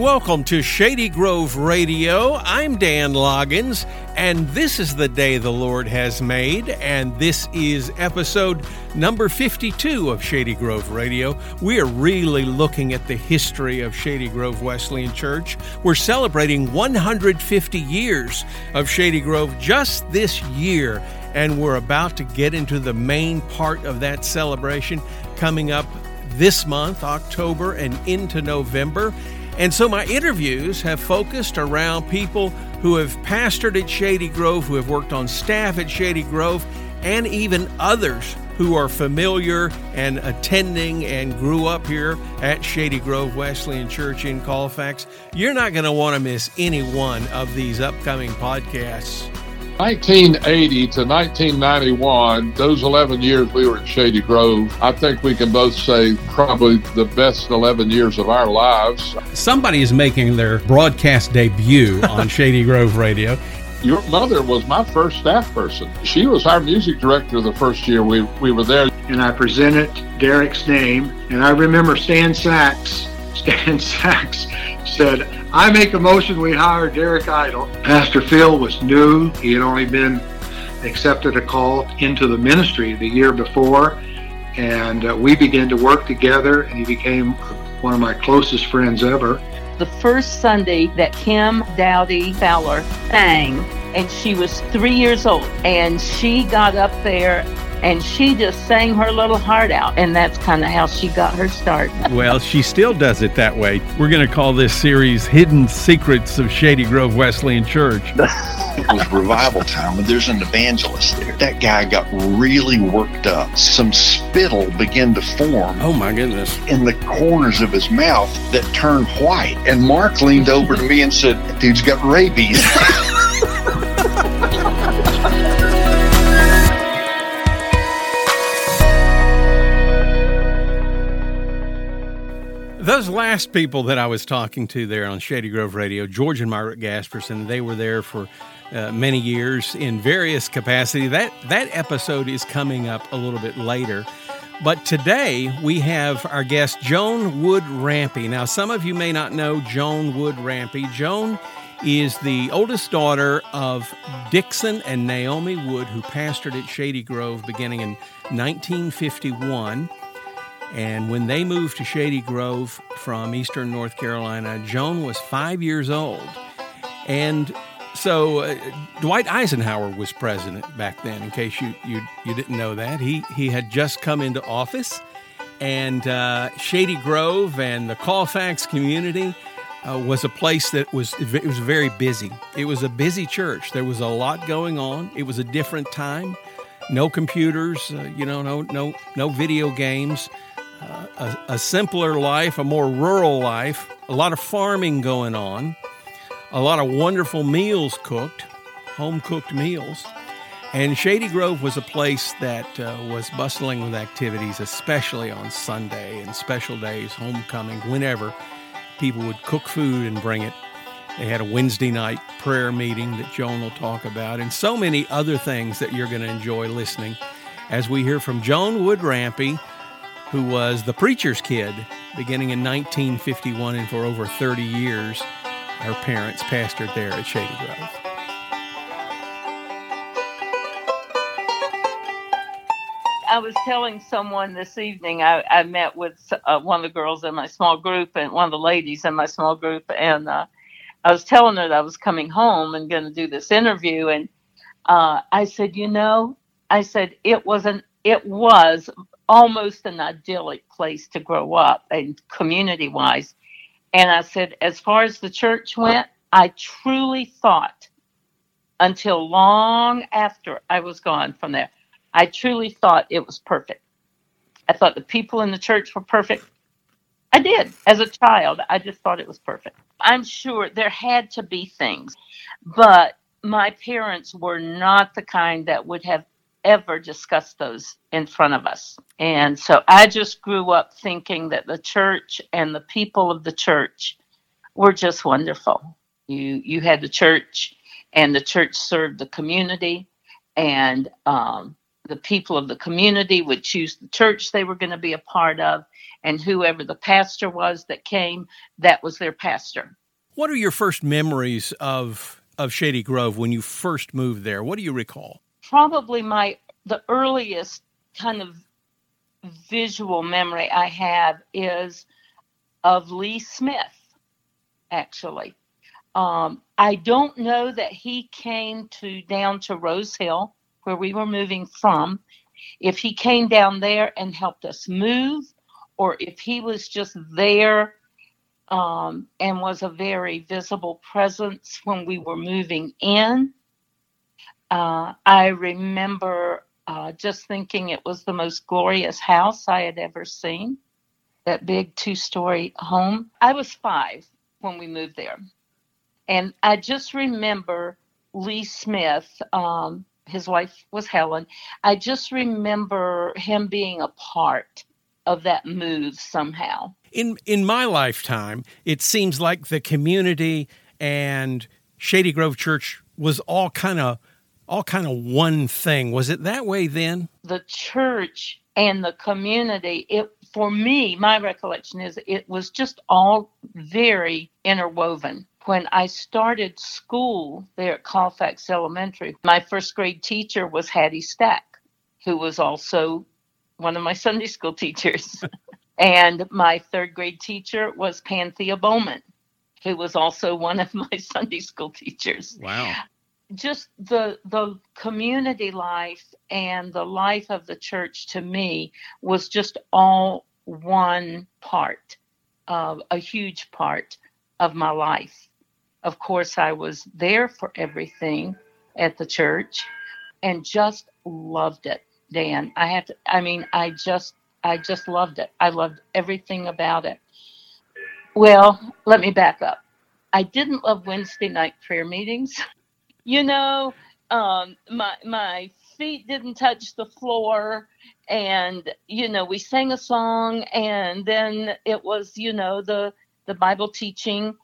[0.00, 2.36] welcome to Shady Grove Radio.
[2.36, 3.86] I'm Dan Loggins,
[4.16, 10.08] and this is the day the Lord has made, and this is episode number 52
[10.08, 11.38] of Shady Grove Radio.
[11.60, 15.58] We are really looking at the history of Shady Grove Wesleyan Church.
[15.82, 21.02] We're celebrating 150 years of Shady Grove just this year,
[21.34, 25.02] and we're about to get into the main part of that celebration
[25.36, 25.84] coming up
[26.36, 29.12] this month, October, and into November.
[29.60, 32.48] And so my interviews have focused around people
[32.80, 36.64] who have pastored at Shady Grove, who have worked on staff at Shady Grove,
[37.02, 43.36] and even others who are familiar and attending and grew up here at Shady Grove
[43.36, 45.06] Wesleyan Church in Colfax.
[45.34, 49.28] You're not going to want to miss any one of these upcoming podcasts.
[49.80, 55.50] 1980 to 1991, those 11 years we were at Shady Grove, I think we can
[55.50, 59.16] both say probably the best 11 years of our lives.
[59.32, 63.38] Somebody is making their broadcast debut on Shady Grove Radio.
[63.82, 65.90] Your mother was my first staff person.
[66.04, 68.90] She was our music director the first year we, we were there.
[69.08, 73.06] And I presented Derek's name, and I remember Stan Sachs.
[73.34, 74.46] Stan Sachs
[74.84, 77.66] said, I make a motion we hire Derek Idle.
[77.82, 79.30] Pastor Phil was new.
[79.34, 80.20] He had only been
[80.84, 83.98] accepted a call into the ministry the year before.
[84.56, 87.32] And uh, we began to work together, and he became
[87.82, 89.40] one of my closest friends ever.
[89.78, 93.58] The first Sunday that Kim Dowdy Fowler sang,
[93.94, 97.44] and she was three years old, and she got up there
[97.82, 101.34] and she just sang her little heart out and that's kind of how she got
[101.34, 101.90] her start.
[102.10, 103.80] Well she still does it that way.
[103.98, 108.02] We're going to call this series hidden secrets of shady grove wesleyan church.
[108.70, 111.36] It was revival time and there's an evangelist there.
[111.36, 112.06] That guy got
[112.38, 113.54] really worked up.
[113.56, 116.56] Some spittle began to form oh my goodness.
[116.66, 119.56] in the corners of his mouth that turned white.
[119.66, 122.62] And mark leaned over to me and said dude's got rabies
[133.00, 136.50] Those last people that I was talking to there on Shady Grove Radio, George and
[136.50, 138.28] Margaret Gasperson, they were there for
[138.72, 141.08] uh, many years in various capacity.
[141.08, 144.04] That that episode is coming up a little bit later.
[144.62, 148.28] But today we have our guest Joan Wood Rampy.
[148.28, 150.84] Now, some of you may not know Joan Wood Rampy.
[150.92, 151.38] Joan
[151.82, 153.90] is the oldest daughter of
[154.30, 157.94] Dixon and Naomi Wood, who pastored at Shady Grove beginning in
[158.28, 159.88] 1951.
[160.72, 165.90] And when they moved to Shady Grove from eastern North Carolina, Joan was five years
[165.90, 166.28] old.
[167.08, 167.52] And
[167.94, 168.56] so uh,
[169.00, 173.00] Dwight Eisenhower was president back then, in case you, you, you didn't know that.
[173.00, 175.00] He, he had just come into office.
[175.60, 179.34] And uh, Shady Grove and the Colfax community
[179.82, 182.30] uh, was a place that was it was very busy.
[182.56, 183.72] It was a busy church.
[183.72, 185.10] There was a lot going on.
[185.14, 186.36] It was a different time.
[186.90, 190.28] No computers, uh, you know, no no no video games
[190.80, 195.76] a, a simpler life, a more rural life, a lot of farming going on,
[196.52, 198.42] a lot of wonderful meals cooked,
[198.96, 200.04] home cooked meals.
[200.72, 206.20] And Shady Grove was a place that uh, was bustling with activities, especially on Sunday
[206.20, 208.32] and special days, homecoming, whenever
[208.98, 210.52] people would cook food and bring it.
[211.18, 215.08] They had a Wednesday night prayer meeting that Joan will talk about, and so many
[215.08, 217.16] other things that you're going to enjoy listening
[217.68, 219.58] as we hear from Joan Wood Rampy
[220.30, 221.74] who was the preacher's kid
[222.16, 225.20] beginning in 1951 and for over 30 years.
[225.80, 228.10] Her parents pastored there at Shady Grove.
[233.28, 237.24] I was telling someone this evening, I, I met with uh, one of the girls
[237.24, 240.46] in my small group and one of the ladies in my small group, and uh,
[241.04, 244.08] I was telling her that I was coming home and going to do this interview.
[244.08, 244.28] And
[244.86, 246.36] uh, I said, You know,
[246.70, 248.90] I said, it wasn't, it was
[249.30, 253.36] almost an idyllic place to grow up and community wise.
[253.94, 257.88] And I said, as far as the church went, I truly thought
[258.80, 261.70] until long after I was gone from there,
[262.12, 263.82] I truly thought it was perfect.
[264.68, 266.44] I thought the people in the church were perfect.
[267.32, 267.72] I did.
[267.86, 269.78] As a child, I just thought it was perfect.
[270.00, 272.16] I'm sure there had to be things,
[272.66, 276.24] but my parents were not the kind that would have
[276.64, 278.96] ever discuss those in front of us.
[279.18, 283.52] And so I just grew up thinking that the church and the people of the
[283.52, 284.18] church
[284.74, 285.96] were just wonderful.
[286.28, 287.74] You you had the church,
[288.12, 290.08] and the church served the community,
[290.56, 291.76] and um,
[292.08, 295.18] the people of the community would choose the church they were going to be a
[295.18, 295.84] part of,
[296.22, 298.46] and whoever the pastor was that came,
[298.78, 299.96] that was their pastor.
[300.34, 304.62] What are your first memories of of Shady Grove when you first moved there?
[304.62, 305.42] What do you recall?
[305.70, 307.84] Probably my the earliest
[308.18, 308.56] kind of
[309.70, 312.06] visual memory I have is
[312.84, 314.16] of Lee Smith,
[314.90, 315.54] actually.
[316.14, 321.26] Um, I don't know that he came to down to Rose Hill, where we were
[321.26, 322.20] moving from,
[322.80, 325.44] if he came down there and helped us move,
[325.98, 327.94] or if he was just there
[328.68, 333.54] um, and was a very visible presence when we were moving in.
[334.70, 340.24] Uh, I remember uh, just thinking it was the most glorious house I had ever
[340.24, 340.78] seen,
[341.44, 343.30] that big two story home.
[343.40, 344.26] I was five
[344.60, 345.38] when we moved there.
[346.28, 347.96] And I just remember
[348.32, 351.46] Lee Smith, um, his wife was Helen.
[351.82, 354.84] I just remember him being a part
[355.26, 356.94] of that move somehow.
[357.12, 360.68] In in my lifetime, it seems like the community
[361.00, 361.66] and
[361.98, 364.18] Shady Grove Church was all kind of
[364.70, 366.12] all kind of one thing.
[366.12, 367.28] Was it that way then?
[367.42, 373.52] The church and the community, it for me, my recollection is it was just all
[373.74, 375.46] very interwoven.
[375.66, 381.64] When I started school there at Colfax Elementary, my first grade teacher was Hattie Stack,
[382.24, 383.26] who was also
[383.76, 385.42] one of my Sunday school teachers.
[385.98, 389.22] and my third grade teacher was Panthea Bowman,
[389.82, 392.56] who was also one of my Sunday school teachers.
[392.62, 392.94] Wow.
[393.54, 398.92] Just the the community life and the life of the church to me
[399.22, 402.16] was just all one part
[402.68, 404.16] of a huge part
[404.60, 405.48] of my life.
[406.04, 408.56] Of course, I was there for everything
[408.96, 409.84] at the church
[410.42, 412.02] and just loved it.
[412.32, 412.72] Dan.
[412.76, 415.50] I have to, I mean, I just, I just loved it.
[415.60, 417.18] I loved everything about it.
[418.36, 419.80] Well, let me back up.
[420.32, 422.54] I didn't love Wednesday night prayer meetings.
[423.24, 423.94] you know,
[424.30, 427.88] um, my my feet didn't touch the floor,
[428.28, 433.12] and you know, we sang a song, and then it was, you know, the
[433.46, 434.54] the Bible teaching.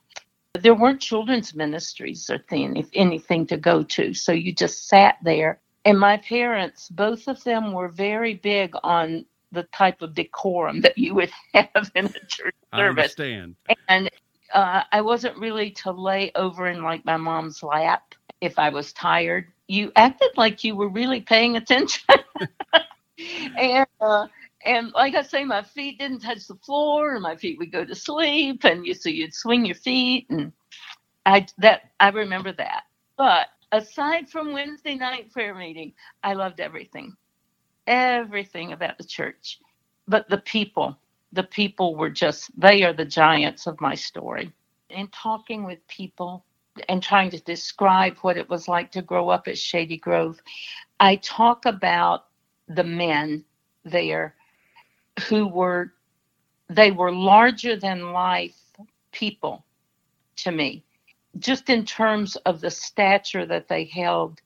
[0.54, 5.60] There weren't children's ministries or thing, anything to go to, so you just sat there
[5.86, 10.98] and my parents, both of them were very big on the type of decorum that
[10.98, 12.74] you would have in a church service.
[12.74, 13.56] I understand.
[13.88, 14.10] And
[14.52, 18.92] uh, I wasn't really to lay over in like my mom's lap if I was
[18.92, 19.48] tired.
[19.68, 22.04] You acted like you were really paying attention.
[23.58, 24.26] and uh,
[24.64, 27.84] and like I say, my feet didn't touch the floor, and my feet would go
[27.84, 30.52] to sleep, and you so you'd swing your feet, and
[31.26, 32.84] I that I remember that.
[33.16, 35.92] But aside from Wednesday night prayer meeting,
[36.22, 37.16] I loved everything,
[37.86, 39.60] everything about the church.
[40.08, 40.96] But the people,
[41.32, 44.52] the people were just, they are the giants of my story.
[44.90, 46.44] In talking with people
[46.88, 50.40] and trying to describe what it was like to grow up at Shady Grove,
[51.00, 52.26] I talk about
[52.68, 53.44] the men
[53.84, 54.34] there
[55.28, 55.92] who were,
[56.68, 58.60] they were larger than life
[59.12, 59.64] people
[60.36, 60.84] to me
[61.38, 64.40] just in terms of the stature that they held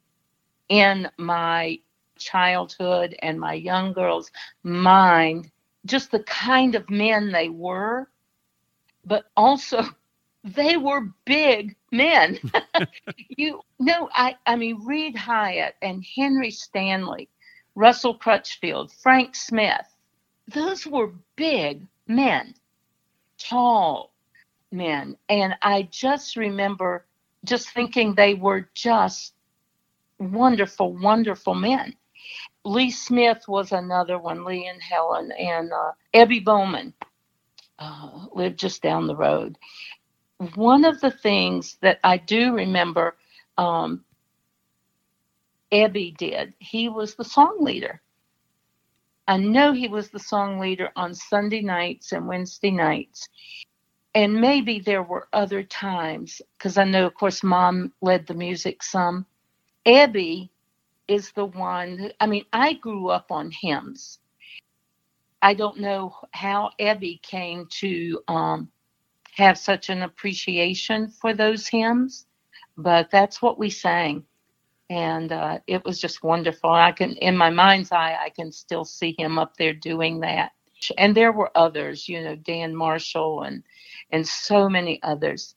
[0.69, 1.79] in my
[2.19, 4.31] childhood and my young girls'
[4.63, 5.51] mind,
[5.87, 8.09] just the kind of men they were,
[9.05, 9.83] but also
[10.45, 12.39] they were big men.
[13.29, 17.29] you know, I, I mean, Reed Hyatt and Henry Stanley,
[17.75, 19.87] Russell Crutchfield, Frank Smith,
[20.53, 22.55] those were big men,
[23.39, 24.13] tall,
[24.73, 25.17] men.
[25.29, 27.07] And I just remember
[27.45, 29.35] just thinking they were just
[30.19, 31.95] wonderful, wonderful men.
[32.65, 36.93] Lee Smith was another one, Lee and Helen, and uh, Ebby Bowman
[37.79, 39.57] uh, lived just down the road.
[40.57, 43.17] One of the things that I do remember
[43.59, 44.05] um,
[46.19, 48.03] did, he was the song leader.
[49.29, 53.21] I know he was the song leader on Sunday nights and Wednesday nights
[54.15, 58.83] and maybe there were other times because I know, of course, mom led the music
[58.85, 59.27] some.
[59.87, 60.51] Ebby
[61.09, 64.21] is the one, I mean, I grew up on hymns.
[65.43, 68.71] I don't know how Ebby came to um,
[69.37, 72.27] have such an appreciation for those hymns,
[72.77, 74.25] but that's what we sang.
[74.91, 76.71] And uh, it was just wonderful.
[76.71, 80.53] I can, in my mind's eye, I can still see him up there doing that.
[80.99, 83.63] And there were others, you know, Dan Marshall and
[84.13, 85.55] and so many others.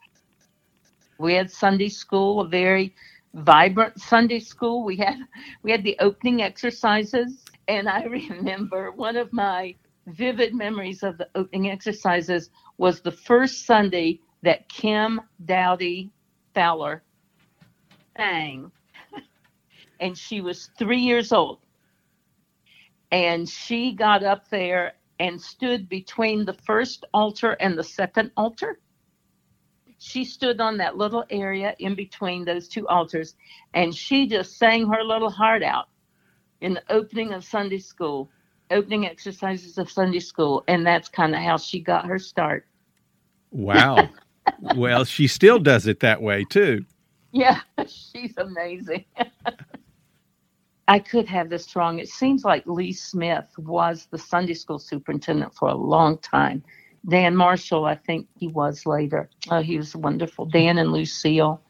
[1.20, 2.96] We had Sunday school, a very
[3.34, 4.84] vibrant Sunday school.
[4.84, 5.18] We had
[5.64, 9.76] we had the opening exercises, and I remember one of my
[10.08, 16.12] vivid memories of the opening exercises was the first Sunday that Kim Dowdy
[16.54, 17.04] Fowler
[18.18, 18.72] sang,
[20.00, 21.60] and she was three years old,
[23.12, 28.80] and she got up there and stood between the first altar and the second altar.
[30.00, 33.36] She stood on that little area in between those two altars
[33.74, 35.88] and she just sang her little heart out
[36.60, 38.30] in the opening of Sunday school,
[38.74, 40.64] opening exercises of Sunday school.
[40.68, 42.66] And that's kind of how she got her start.
[43.52, 44.10] Wow.
[44.76, 46.86] well, she still does it that way too.
[47.32, 49.06] Yeah, she's amazing.
[50.88, 52.00] I could have this wrong.
[52.00, 56.64] It seems like Lee Smith was the Sunday school superintendent for a long time.
[57.08, 59.30] Dan Marshall, I think he was later.
[59.50, 60.46] Uh, he was wonderful.
[60.46, 61.62] Dan and Lucille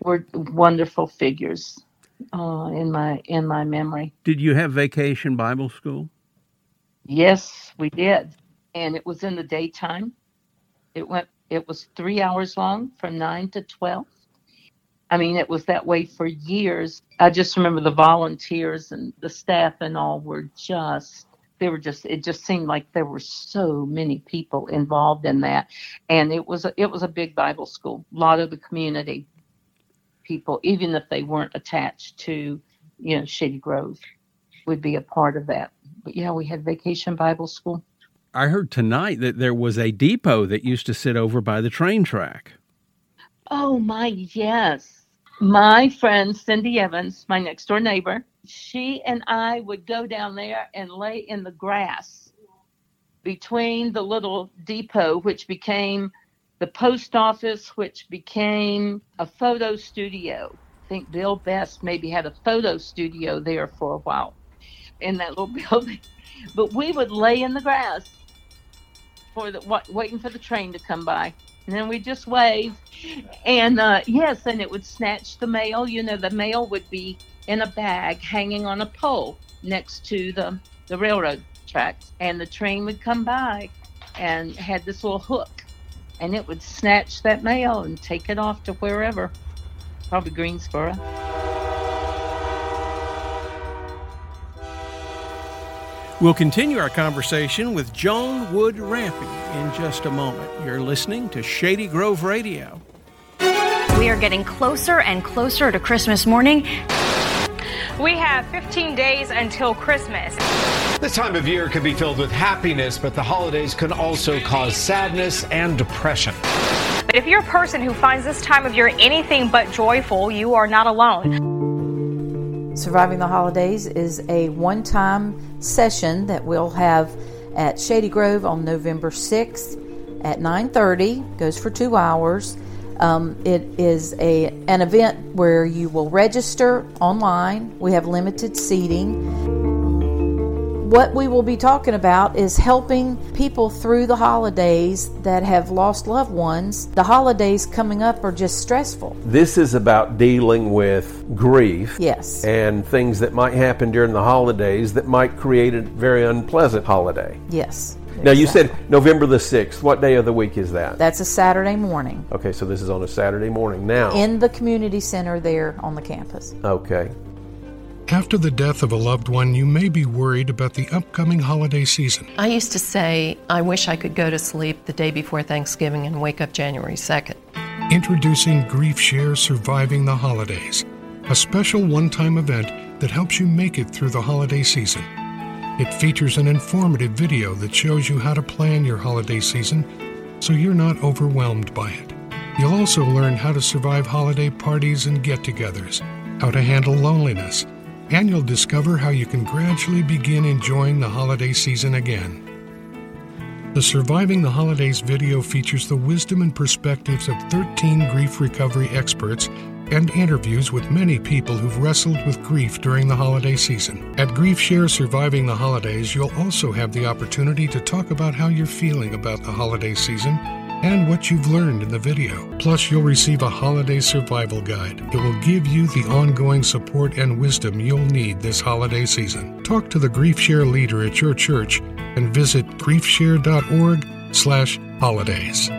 [0.00, 1.84] were wonderful figures
[2.32, 4.12] uh, in my in my memory.
[4.24, 6.08] Did you have vacation Bible school?
[7.04, 8.34] Yes, we did,
[8.74, 10.12] and it was in the daytime.
[10.94, 11.28] It went.
[11.50, 14.06] It was three hours long, from nine to twelve.
[15.10, 17.02] I mean, it was that way for years.
[17.20, 21.26] I just remember the volunteers and the staff and all were just
[21.62, 25.68] they were just it just seemed like there were so many people involved in that
[26.08, 29.28] and it was a, it was a big bible school a lot of the community
[30.24, 32.60] people even if they weren't attached to
[32.98, 33.98] you know shady grove
[34.66, 35.72] would be a part of that.
[36.04, 37.82] But yeah we had vacation bible school.
[38.34, 41.70] I heard tonight that there was a depot that used to sit over by the
[41.70, 42.52] train track.
[43.50, 45.06] Oh my yes.
[45.40, 50.68] My friend cindy evans my next door neighbor she and I would go down there
[50.74, 52.32] and lay in the grass
[53.22, 56.10] between the little depot, which became
[56.62, 60.56] the post office, which became a photo studio.
[60.84, 64.36] I think Bill Best maybe had a photo studio there for a while
[65.00, 65.98] in that little building.
[66.54, 68.08] But we would lay in the grass
[69.34, 71.34] for the waiting for the train to come by.
[71.66, 72.76] And then we just wave.
[73.44, 75.88] And uh, yes, and it would snatch the mail.
[75.88, 80.32] You know, the mail would be in a bag hanging on a pole next to
[80.32, 82.12] the, the railroad tracks.
[82.20, 83.68] And the train would come by
[84.14, 85.61] and had this little hook.
[86.20, 89.30] And it would snatch that mail and take it off to wherever,
[90.08, 90.94] probably Greensboro.
[96.20, 99.26] We'll continue our conversation with Joan Wood Rampy
[99.58, 100.48] in just a moment.
[100.64, 102.80] You're listening to Shady Grove Radio.
[103.98, 106.62] We are getting closer and closer to Christmas morning.
[108.00, 110.36] We have 15 days until Christmas.
[111.02, 114.76] This time of year can be filled with happiness, but the holidays can also cause
[114.76, 116.32] sadness and depression.
[117.06, 120.54] But if you're a person who finds this time of year anything but joyful, you
[120.54, 122.76] are not alone.
[122.76, 127.10] Surviving the Holidays is a one time session that we'll have
[127.56, 129.76] at Shady Grove on November 6th
[130.24, 132.56] at 9:30 goes for 2 hours
[133.00, 137.76] um, it is a an event where you will register online.
[137.80, 139.61] We have limited seating.
[140.92, 146.06] What we will be talking about is helping people through the holidays that have lost
[146.06, 146.86] loved ones.
[146.88, 149.16] The holidays coming up are just stressful.
[149.24, 151.96] This is about dealing with grief.
[151.98, 152.44] Yes.
[152.44, 157.40] And things that might happen during the holidays that might create a very unpleasant holiday.
[157.48, 157.96] Yes.
[158.22, 159.82] Now, you said November the 6th.
[159.82, 160.98] What day of the week is that?
[160.98, 162.22] That's a Saturday morning.
[162.32, 164.14] Okay, so this is on a Saturday morning now.
[164.14, 166.54] In the community center there on the campus.
[166.62, 167.10] Okay.
[168.12, 171.86] After the death of a loved one, you may be worried about the upcoming holiday
[171.86, 172.28] season.
[172.36, 176.06] I used to say, I wish I could go to sleep the day before Thanksgiving
[176.06, 177.36] and wake up January 2nd.
[177.90, 180.84] Introducing Grief Share Surviving the Holidays,
[181.30, 185.02] a special one time event that helps you make it through the holiday season.
[185.80, 190.52] It features an informative video that shows you how to plan your holiday season so
[190.52, 192.12] you're not overwhelmed by it.
[192.58, 196.02] You'll also learn how to survive holiday parties and get togethers,
[196.42, 197.64] how to handle loneliness,
[198.10, 202.48] and you'll discover how you can gradually begin enjoying the holiday season again.
[203.74, 209.48] The Surviving the Holidays video features the wisdom and perspectives of 13 grief recovery experts
[209.90, 214.14] and interviews with many people who've wrestled with grief during the holiday season.
[214.18, 218.48] At Grief Share Surviving the Holidays, you'll also have the opportunity to talk about how
[218.48, 220.38] you're feeling about the holiday season
[220.82, 222.54] and what you've learned in the video.
[222.58, 225.00] Plus, you'll receive a holiday survival guide.
[225.12, 229.62] It will give you the ongoing support and wisdom you'll need this holiday season.
[229.62, 235.70] Talk to the Grief Share leader at your church and visit griefshare.org/holidays.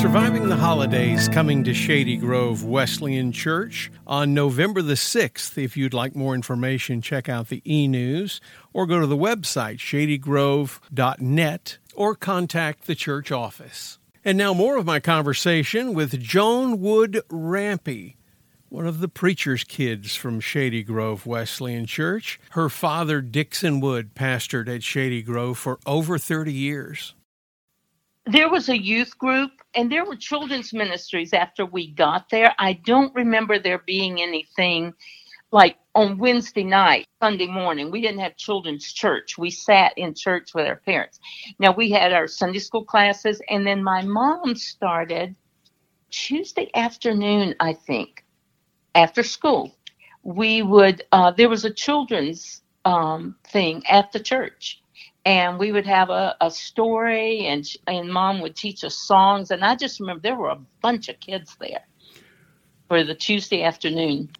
[0.00, 5.58] Surviving the Holidays coming to Shady Grove Wesleyan Church on November the 6th.
[5.58, 8.40] If you'd like more information, check out the e news
[8.72, 13.98] or go to the website shadygrove.net or contact the church office.
[14.24, 18.16] And now, more of my conversation with Joan Wood Rampy,
[18.70, 22.40] one of the preacher's kids from Shady Grove Wesleyan Church.
[22.52, 27.14] Her father, Dixon Wood, pastored at Shady Grove for over 30 years.
[28.24, 32.54] There was a youth group and there were children's ministries after we got there.
[32.58, 34.94] I don't remember there being anything
[35.52, 39.36] like on Wednesday night, Sunday morning, we didn't have children's church.
[39.36, 41.18] We sat in church with our parents.
[41.58, 45.34] Now we had our Sunday school classes, and then my mom started
[46.10, 48.24] Tuesday afternoon, I think,
[48.94, 49.76] after school.
[50.22, 54.82] We would, uh, there was a children's um, thing at the church,
[55.24, 59.50] and we would have a, a story, and, and mom would teach us songs.
[59.50, 61.86] And I just remember there were a bunch of kids there
[62.88, 64.30] for the Tuesday afternoon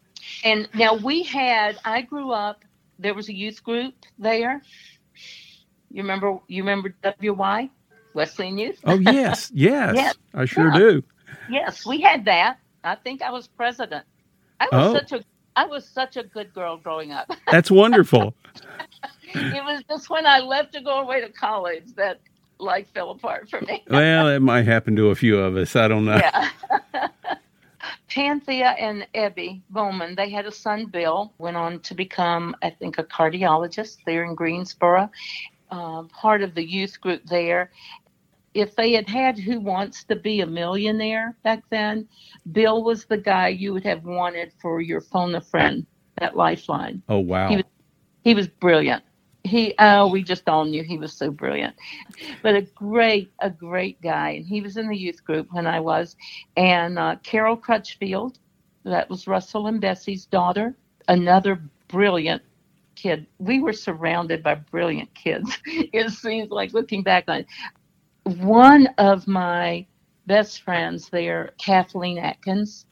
[0.44, 2.64] and now we had, I grew up,
[2.98, 4.62] there was a youth group there.
[5.90, 7.70] You remember, you remember WY,
[8.14, 8.80] Wesleyan Youth?
[8.84, 9.94] Oh, yes, yes.
[9.94, 10.14] yes.
[10.34, 10.78] I sure yeah.
[10.78, 11.04] do.
[11.48, 12.58] Yes, we had that.
[12.84, 14.04] I think I was president.
[14.60, 14.94] I was oh.
[14.94, 15.24] such a
[15.56, 17.30] I was such a good girl growing up.
[17.50, 18.34] That's wonderful.
[19.34, 22.20] it was just when I left to go away to college that
[22.58, 23.82] life fell apart for me.
[23.90, 25.76] well, it might happen to a few of us.
[25.76, 26.16] I don't know.
[26.16, 26.50] Yeah.
[28.10, 32.98] Panthea and Ebby Bowman, they had a son, Bill, went on to become, I think,
[32.98, 35.10] a cardiologist there in Greensboro,
[35.70, 37.70] uh, part of the youth group there.
[38.52, 42.08] If they had had Who Wants to Be a Millionaire back then,
[42.50, 45.86] Bill was the guy you would have wanted for your phone a friend,
[46.18, 47.02] that lifeline.
[47.08, 47.48] Oh, wow.
[47.48, 47.64] He was,
[48.24, 49.04] he was brilliant
[49.44, 51.76] he oh we just all knew he was so brilliant.
[52.42, 54.30] But a great a great guy.
[54.30, 56.16] And he was in the youth group when i was.
[56.56, 58.38] And uh, carol crutchfield
[58.84, 60.76] that was russell and bessie's daughter
[61.08, 62.42] another brilliant
[62.96, 63.26] kid.
[63.38, 65.58] We were surrounded by brilliant kids.
[65.66, 67.46] It seems like looking back on it.
[68.24, 69.86] one of my
[70.26, 72.86] best friends there kathleen atkins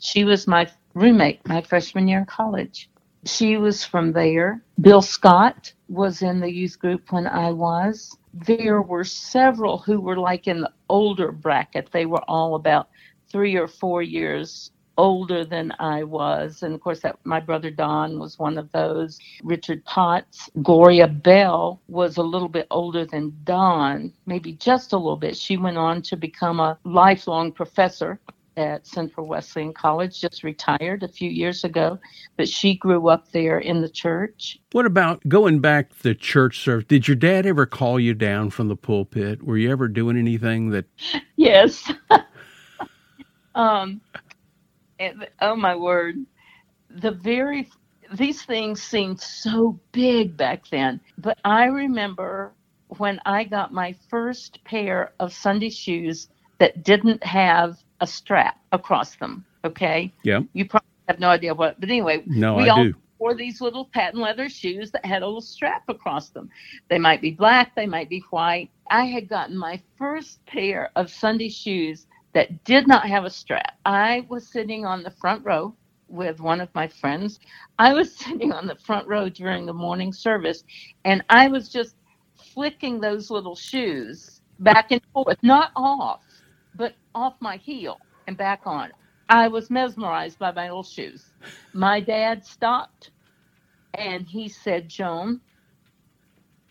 [0.00, 2.90] she was my roommate my freshman year in college
[3.24, 4.62] she was from there.
[4.80, 8.16] Bill Scott was in the youth group when I was.
[8.34, 11.90] There were several who were like in the older bracket.
[11.92, 12.88] They were all about
[13.30, 16.62] three or four years older than I was.
[16.62, 19.18] And of course, that my brother Don was one of those.
[19.42, 25.16] Richard Potts, Gloria Bell was a little bit older than Don, maybe just a little
[25.16, 25.36] bit.
[25.36, 28.20] She went on to become a lifelong professor
[28.56, 31.98] at Central Wesleyan College, just retired a few years ago,
[32.36, 34.58] but she grew up there in the church.
[34.72, 36.84] What about going back to the church service?
[36.86, 39.42] Did your dad ever call you down from the pulpit?
[39.42, 40.86] Were you ever doing anything that?
[41.36, 41.90] Yes.
[43.56, 44.00] um,
[45.00, 46.16] and, oh my word,
[46.88, 47.68] the very
[48.12, 52.52] these things seemed so big back then, but I remember
[52.98, 59.14] when I got my first pair of Sunday shoes that didn't have a strap across
[59.14, 59.44] them.
[59.64, 60.12] Okay.
[60.24, 60.40] Yeah.
[60.52, 62.94] You probably have no idea what, but anyway, no, we I all do.
[63.20, 66.50] wore these little patent leather shoes that had a little strap across them.
[66.88, 68.70] They might be black, they might be white.
[68.90, 73.78] I had gotten my first pair of Sunday shoes that did not have a strap.
[73.86, 75.72] I was sitting on the front row
[76.08, 77.38] with one of my friends.
[77.78, 80.64] I was sitting on the front row during the morning service,
[81.04, 81.94] and I was just
[82.52, 86.20] flicking those little shoes back and forth, not off
[87.14, 88.90] off my heel and back on.
[89.28, 91.26] I was mesmerized by my old shoes.
[91.72, 93.10] My dad stopped
[93.94, 95.40] and he said, Joan,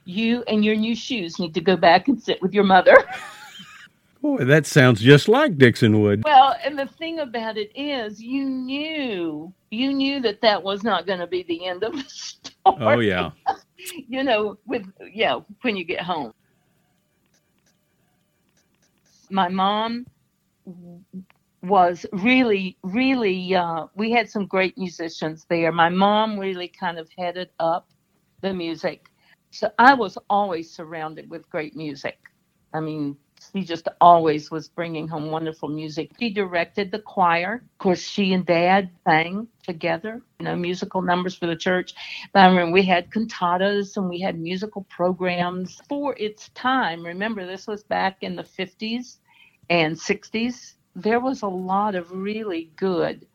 [0.05, 2.95] you and your new shoes need to go back and sit with your mother.
[4.21, 6.23] Boy, that sounds just like Dixon Wood.
[6.23, 11.07] Well, and the thing about it is, you knew, you knew that that was not
[11.07, 12.41] going to be the end of the story.
[12.65, 13.31] Oh yeah.
[14.07, 16.33] you know, with yeah, when you get home
[19.31, 20.05] my mom
[21.63, 25.71] was really, really, uh, we had some great musicians there.
[25.71, 27.87] My mom really kind of headed up
[28.41, 29.07] the music.
[29.51, 32.17] So I was always surrounded with great music.
[32.73, 33.17] I mean,
[33.53, 36.11] she just always was bringing home wonderful music.
[36.19, 37.55] She directed the choir.
[37.55, 41.93] Of course, she and dad sang together, you know, musical numbers for the church.
[42.33, 47.05] But I remember we had cantatas and we had musical programs for its time.
[47.05, 49.17] Remember, this was back in the 50s
[49.69, 53.25] and 60s, there was a lot of really good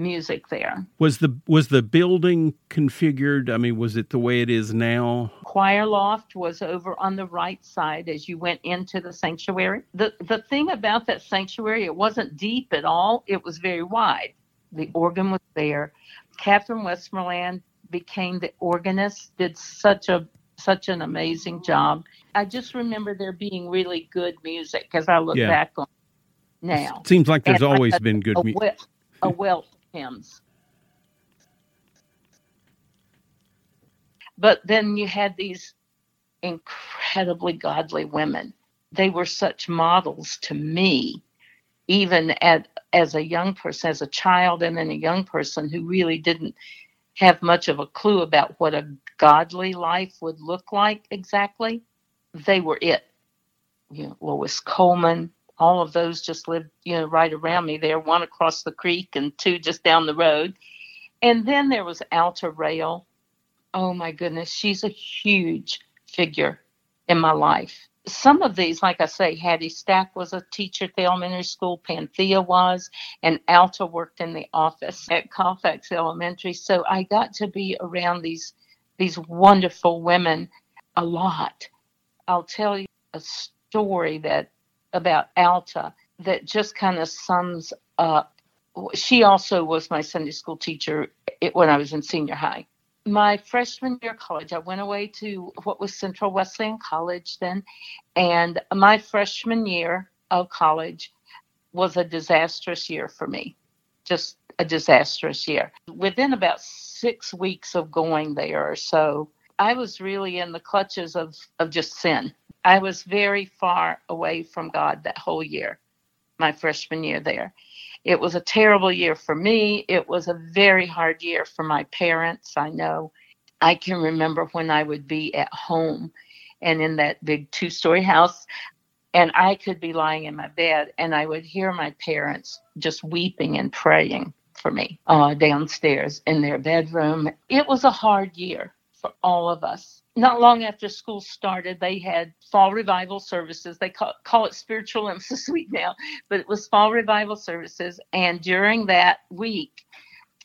[0.00, 0.84] music there.
[0.98, 3.52] Was the was the building configured?
[3.52, 5.30] I mean, was it the way it is now?
[5.44, 9.82] Choir loft was over on the right side as you went into the sanctuary.
[9.94, 13.22] The the thing about that sanctuary, it wasn't deep at all.
[13.26, 14.32] It was very wide.
[14.72, 15.92] The organ was there.
[16.38, 20.26] Catherine Westmoreland became the organist, did such a
[20.60, 22.04] such an amazing job.
[22.34, 25.48] I just remember there being really good music as I look Yeah.
[25.48, 25.86] back on
[26.62, 27.00] now.
[27.00, 28.52] It seems like there's And always a- been good a, mu-
[29.22, 30.40] a wealth of hymns.
[34.38, 35.74] But then you had these
[36.42, 38.54] incredibly godly women.
[38.92, 41.22] They were such models to me,
[41.88, 45.84] even at, as a young person, as a child, and then a young person who
[45.86, 46.54] really didn't
[47.16, 51.82] have much of a clue about what a godly life would look like exactly.
[52.34, 53.04] They were it.
[53.90, 57.98] You know, Lois Coleman, all of those just lived, you know, right around me there,
[58.00, 60.54] one across the creek and two just down the road.
[61.22, 63.06] And then there was Alta Rail.
[63.74, 66.60] Oh my goodness, she's a huge figure
[67.08, 67.88] in my life.
[68.06, 71.78] Some of these, like I say, Hattie Stack was a teacher at the elementary school,
[71.78, 72.90] Panthea was,
[73.22, 76.54] and Alta worked in the office at Colfax Elementary.
[76.54, 78.54] So I got to be around these
[78.98, 80.48] these wonderful women
[80.96, 81.66] a lot.
[82.28, 84.50] I'll tell you a story that
[84.92, 88.40] about Alta that just kind of sums up.
[88.94, 91.08] She also was my Sunday school teacher
[91.42, 92.66] eh, when I was in senior high.
[93.10, 97.64] My freshman year of college, I went away to what was Central Wesleyan College then,
[98.14, 101.12] and my freshman year of college
[101.72, 103.56] was a disastrous year for me.
[104.04, 105.72] Just a disastrous year.
[105.92, 111.16] Within about six weeks of going there or so, I was really in the clutches
[111.16, 112.32] of, of just sin.
[112.64, 115.80] I was very far away from God that whole year,
[116.38, 117.54] my freshman year there.
[118.04, 119.84] It was a terrible year for me.
[119.88, 122.54] It was a very hard year for my parents.
[122.56, 123.12] I know.
[123.60, 126.12] I can remember when I would be at home
[126.62, 128.46] and in that big two story house,
[129.14, 133.02] and I could be lying in my bed and I would hear my parents just
[133.04, 137.30] weeping and praying for me uh, downstairs in their bedroom.
[137.48, 139.99] It was a hard year for all of us.
[140.16, 143.78] Not long after school started, they had fall revival services.
[143.78, 145.94] They call, call it spiritual emphasis week now,
[146.28, 148.00] but it was fall revival services.
[148.12, 149.72] And during that week,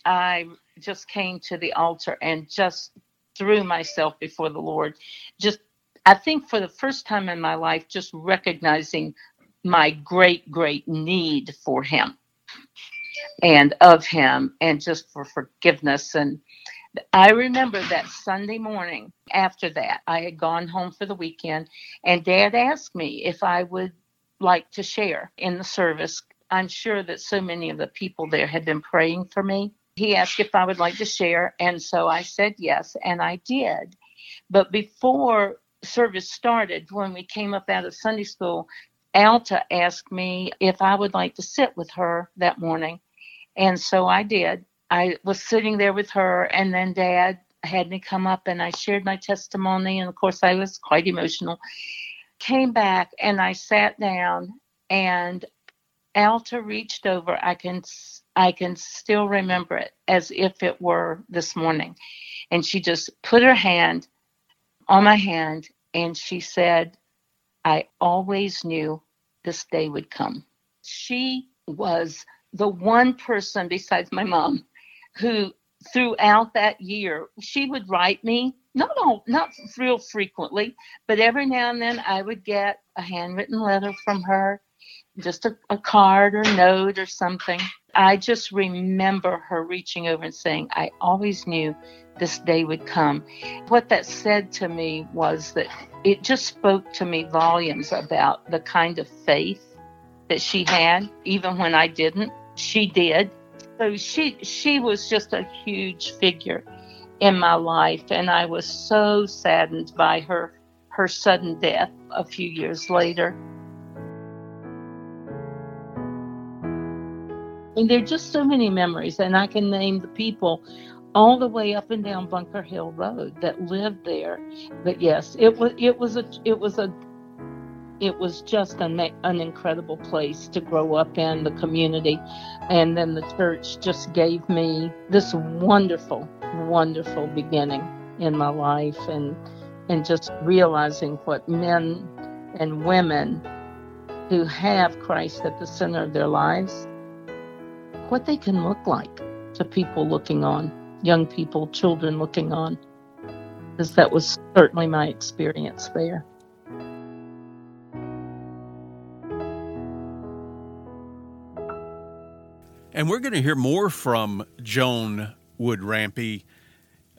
[0.06, 0.47] I
[0.80, 2.93] just came to the altar and just
[3.38, 4.95] threw myself before the Lord.
[5.41, 5.60] Just,
[6.06, 9.15] I think for the first time in my life, just recognizing
[9.63, 12.17] my great, great need for Him
[13.43, 16.15] and of Him and just for forgiveness.
[16.15, 16.39] And
[17.13, 21.69] I remember that Sunday morning after that, I had gone home for the weekend,
[22.05, 23.93] and Dad asked me if I would
[24.39, 26.21] like to share in the service.
[26.51, 29.73] I'm sure that so many of the people there had been praying for me.
[29.95, 33.38] He asked if I would like to share, and so I said yes, and I
[33.47, 33.95] did.
[34.49, 38.67] But before service started, when we came up out of Sunday school,
[39.13, 42.99] Alta asked me if I would like to sit with her that morning.
[43.58, 44.65] And so I did.
[44.91, 48.71] I was sitting there with her, and then Dad had me come up and I
[48.71, 49.99] shared my testimony.
[49.99, 51.59] And of course, I was quite emotional.
[52.39, 54.53] Came back and I sat down,
[54.89, 55.45] and
[56.15, 57.37] Alta reached over.
[57.43, 57.83] I can
[58.35, 61.95] I can still remember it as if it were this morning.
[62.51, 64.07] And she just put her hand
[64.87, 66.97] on my hand and she said,
[67.65, 69.01] I always knew
[69.43, 70.45] this day would come.
[70.83, 74.65] She was the one person besides my mom
[75.17, 75.54] who
[75.93, 78.89] throughout that year she would write me not
[79.28, 80.75] not real frequently
[81.08, 84.62] but every now and then i would get a handwritten letter from her
[85.19, 87.60] just a, a card or note or something.
[87.93, 91.75] I just remember her reaching over and saying i always knew
[92.19, 93.23] this day would come.
[93.67, 95.67] What that said to me was that
[96.04, 99.62] it just spoke to me volumes about the kind of faith
[100.30, 102.32] that she had even when i didn't.
[102.56, 103.32] She did
[103.77, 106.63] so she she was just a huge figure
[107.19, 110.53] in my life and i was so saddened by her
[110.95, 113.35] her sudden death a few years later.
[117.77, 120.63] And there are just so many memories and i can name the people
[121.13, 124.39] all the way up and down bunker hill road that lived there.
[124.85, 126.93] But yes it was it was a it was a
[127.99, 132.19] it was just an, an incredible place to grow up in the community
[132.69, 136.27] and then the church just gave me this wonderful
[136.67, 137.81] wonderful beginning
[138.19, 139.36] in my life and
[139.89, 142.08] and just realizing what men
[142.60, 143.41] and women
[144.29, 146.88] who have Christ at the center of their lives
[148.10, 149.15] what they can look like
[149.55, 152.77] to people looking on, young people, children looking on,
[153.71, 156.25] because that was certainly my experience there.
[162.95, 166.45] And we're going to hear more from Joan Wood Rampy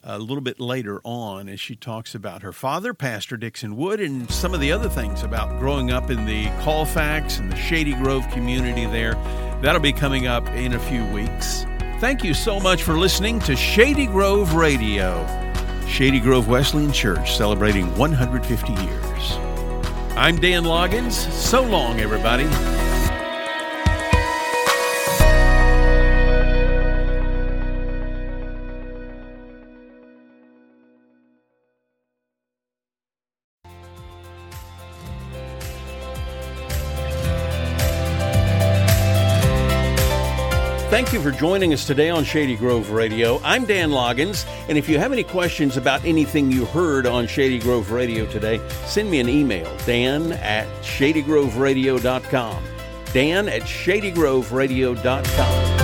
[0.02, 4.30] a little bit later on as she talks about her father, Pastor Dixon Wood, and
[4.30, 8.26] some of the other things about growing up in the Colfax and the Shady Grove
[8.30, 9.12] community there.
[9.60, 11.66] That'll be coming up in a few weeks.
[12.00, 15.26] Thank you so much for listening to Shady Grove Radio,
[15.86, 19.32] Shady Grove Wesleyan Church celebrating 150 years.
[20.16, 21.30] I'm Dan Loggins.
[21.32, 22.46] So long, everybody.
[41.16, 43.40] You for joining us today on Shady Grove Radio.
[43.42, 47.58] I'm Dan Loggins, and if you have any questions about anything you heard on Shady
[47.58, 52.64] Grove Radio today, send me an email, dan at shadygroveradio.com.
[53.12, 55.75] Dan at shadygroveradio.com.